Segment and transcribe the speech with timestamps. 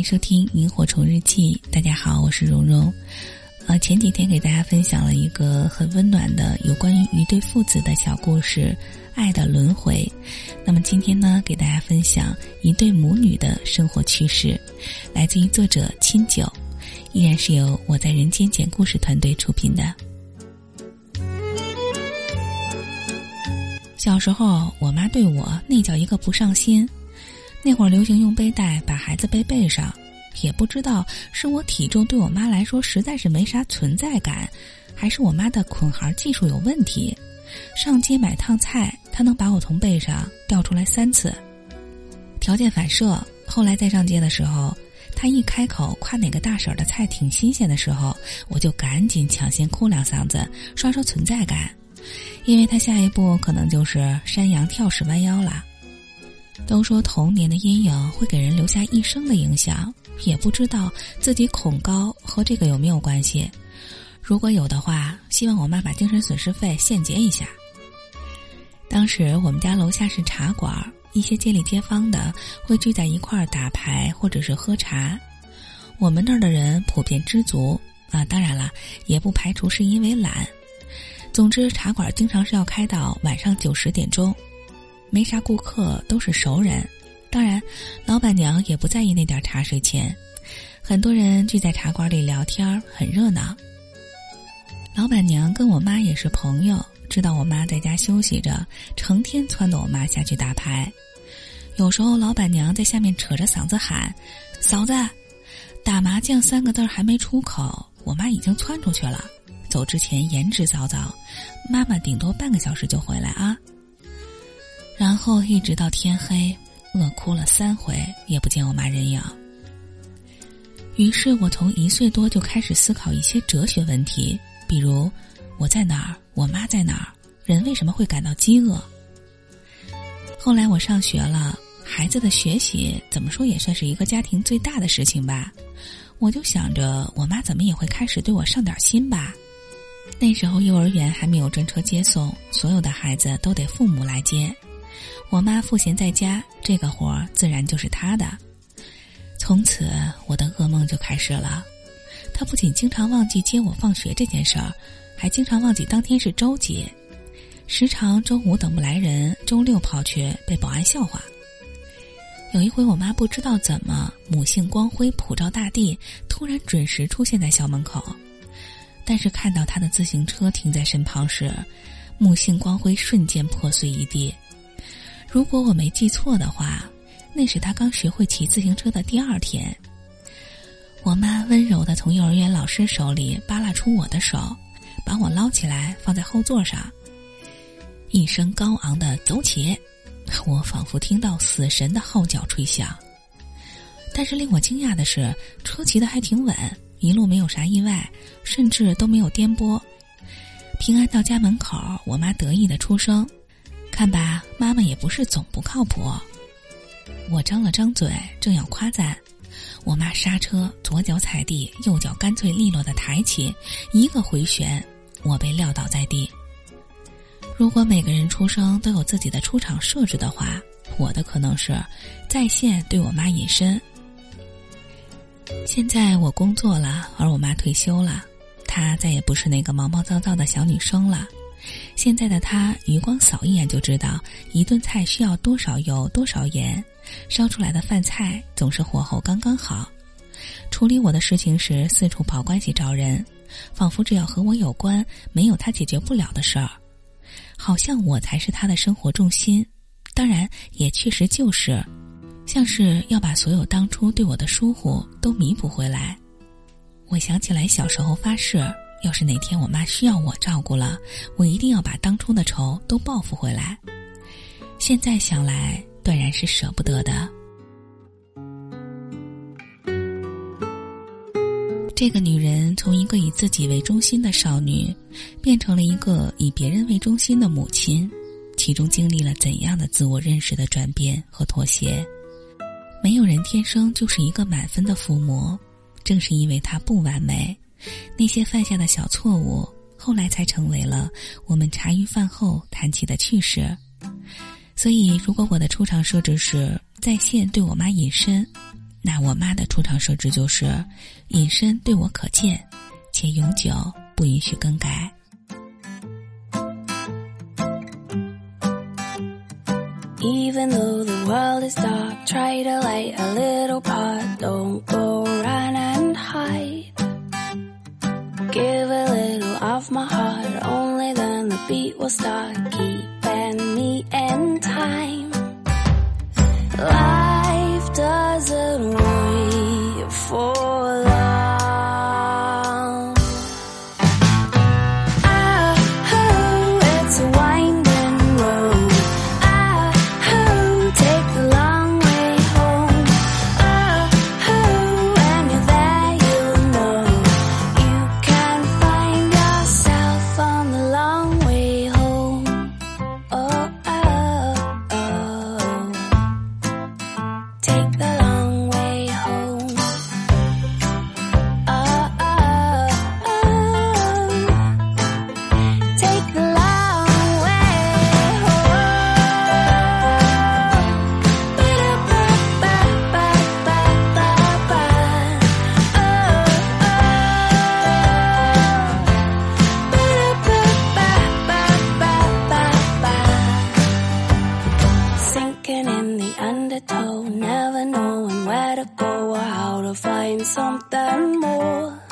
[0.00, 1.60] 迎收听《萤火虫日记》。
[1.70, 2.90] 大家好，我是蓉蓉。
[3.66, 8.74] 呃，前几天给大家分享了一个很温暖的有关于一对父子的小故事
[9.14, 10.10] 《爱的轮回》。
[10.64, 14.58] 那么今天呢，给大家分享一对母女的生活趣事，
[15.12, 16.50] 来自于作者清酒，
[17.12, 19.94] 依然是由我在人间讲故事团队出品的。
[23.98, 26.88] 小时候，我妈对我那叫一个不上心。
[27.62, 29.94] 那会儿流行用背带把孩子背背上，
[30.42, 34.48] 也不知道是我体重对我妈来说实在是没啥存在感，
[34.94, 37.16] 还是我妈的捆孩技术有问题。
[37.76, 41.34] 上街买趟菜，她能把我从背上掉出来三次。
[42.40, 44.74] 条件反射，后来再上街的时候，
[45.14, 48.16] 她一开口夸哪个大婶的菜挺新鲜的时候，
[48.48, 51.68] 我就赶紧抢先哭两嗓子，刷刷存在感，
[52.46, 55.64] 因为她下一步可能就是山羊跳式弯腰了。
[56.66, 59.92] 都说童年的阴影会给人留下一生的影响，
[60.24, 63.50] 也不知道自己恐高和这个有没有关系。
[64.22, 67.48] 如果有的话，希望我妈把精神损失费现结一下。
[68.88, 70.72] 当时我们家楼下是茶馆，
[71.12, 72.32] 一些街里街坊的
[72.64, 75.18] 会聚在一块儿打牌或者是喝茶。
[75.98, 78.70] 我们那儿的人普遍知足啊，当然了，
[79.06, 80.46] 也不排除是因为懒。
[81.32, 84.34] 总之，茶馆经常是要开到晚上九十点钟。
[85.10, 86.88] 没啥顾客，都是熟人。
[87.30, 87.62] 当然，
[88.04, 90.14] 老板娘也不在意那点茶水钱。
[90.82, 93.54] 很多人聚在茶馆里聊天，很热闹。
[94.96, 98.66] 老板娘跟我妈也是朋友，知道我妈在家休息着，
[98.96, 100.92] 成天撺掇我妈下去打牌。
[101.76, 104.12] 有时候，老板娘在下面扯着嗓子喊
[104.60, 104.92] ：“嫂子，
[105.84, 109.24] 打麻将三个字还没出口，我妈已经窜出去了。
[109.68, 111.12] 走之前言之凿凿，
[111.70, 113.56] 妈妈顶多半个小时就回来啊。”
[115.00, 116.54] 然后一直到天黑，
[116.92, 119.18] 饿哭了三回，也不见我妈人影。
[120.96, 125.10] 于是我从一岁多就开始思考一些哲学问题，比如
[125.56, 127.08] 我在哪儿，我妈在哪儿，
[127.46, 128.78] 人为什么会感到饥饿。
[130.38, 135.50] 后来我上学了，孩子的学习怎么说也算是一个家庭最大的事情吧，
[136.18, 139.32] 我就想着我妈怎么也会开始对我上点心吧。
[140.18, 144.54] 那时候幼儿园还没有专车接送，所有的孩子都得父母来接。
[145.30, 148.26] 我妈赋闲在家，这个活儿自然就是她的。
[149.38, 149.88] 从此，
[150.26, 151.64] 我的噩梦就开始了。
[152.34, 154.74] 她不仅经常忘记接我放学这件事儿，
[155.16, 156.84] 还经常忘记当天是周几，
[157.68, 161.22] 时常周五等不来人，周六跑去被保安笑话。
[162.52, 165.96] 有一回，我妈不知道怎么，母性光辉普照大地，
[166.28, 168.04] 突然准时出现在校门口，
[169.04, 171.54] 但是看到她的自行车停在身旁时，
[172.18, 174.34] 母性光辉瞬间破碎一地。
[175.30, 176.84] 如果我没记错的话，
[177.32, 179.74] 那是他刚学会骑自行车的第二天。
[181.04, 184.54] 我妈温柔的从幼儿园老师手里扒拉出我的手，
[185.04, 186.90] 把我捞起来放在后座上。
[188.10, 189.78] 一声高昂的“走起”，
[190.44, 192.94] 我仿佛听到死神的号角吹响。
[194.12, 196.54] 但是令我惊讶的是，车骑的还挺稳，
[196.98, 198.10] 一路没有啥意外，
[198.42, 199.80] 甚至都没有颠簸。
[200.80, 203.24] 平安到家门口，我妈得意的出声。
[204.00, 206.10] 看吧，妈妈也不是总不靠谱。
[207.30, 209.14] 我张了张嘴，正要夸赞，
[209.84, 213.54] 我妈刹车，左脚踩地，右脚干脆利落的抬起，
[213.92, 214.82] 一个回旋，
[215.22, 216.30] 我被撂倒在地。
[217.58, 220.58] 如果每个人出生都有自己的出场设置的话，
[220.96, 221.78] 我的可能是
[222.26, 223.78] 在线对我妈隐身。
[225.66, 228.24] 现在我工作了，而我妈退休了，
[228.64, 231.28] 她再也不是那个毛毛躁躁的小女生了。
[232.02, 234.18] 现在的他余光扫一眼就知道
[234.52, 236.82] 一顿菜需要多少油多少盐，
[237.28, 239.86] 烧出来的饭菜总是火候刚刚好。
[240.70, 243.22] 处理我的事情时四处跑关系找人，
[243.74, 246.70] 仿佛只要和我有关，没有他解决不了的事儿。
[247.58, 249.62] 好像我才是他的生活重心，
[250.14, 251.84] 当然也确实就是，
[252.46, 256.16] 像是要把所有当初对我的疏忽都弥补回来。
[257.08, 258.58] 我想起来小时候发誓。
[259.02, 260.98] 要是哪天我妈需要我照顾了，
[261.36, 263.78] 我一定要把当初的仇都报复回来。
[264.78, 267.28] 现在想来，断然是舍不得的。
[271.94, 274.94] 这个女人从一个以自己为中心的少女，
[275.42, 278.10] 变成了一个以别人为中心的母亲，
[278.56, 282.02] 其中经历了怎样的自我认识的转变和妥协？
[283.02, 285.58] 没有人天生就是一个满分的父母，
[286.02, 287.54] 正是因为她不完美。
[288.16, 291.10] 那些犯下的小错误，后来才成为了
[291.46, 293.76] 我们茶余饭后谈起的趣事。
[294.76, 298.46] 所以，如果我的出场设置是在线对我妈隐身，
[299.02, 300.84] 那我妈的出厂设置就是
[301.28, 302.62] 隐身对我可见，
[303.12, 303.70] 且永久
[304.14, 305.12] 不允许更改。
[310.22, 314.38] Even though the world is dark, try to light a little part.
[314.38, 315.19] Don't go
[319.80, 322.54] of my heart, only then the beat will start.
[322.70, 325.30] Keeping me in time.
[326.76, 327.19] Life
[390.50, 392.09] something more.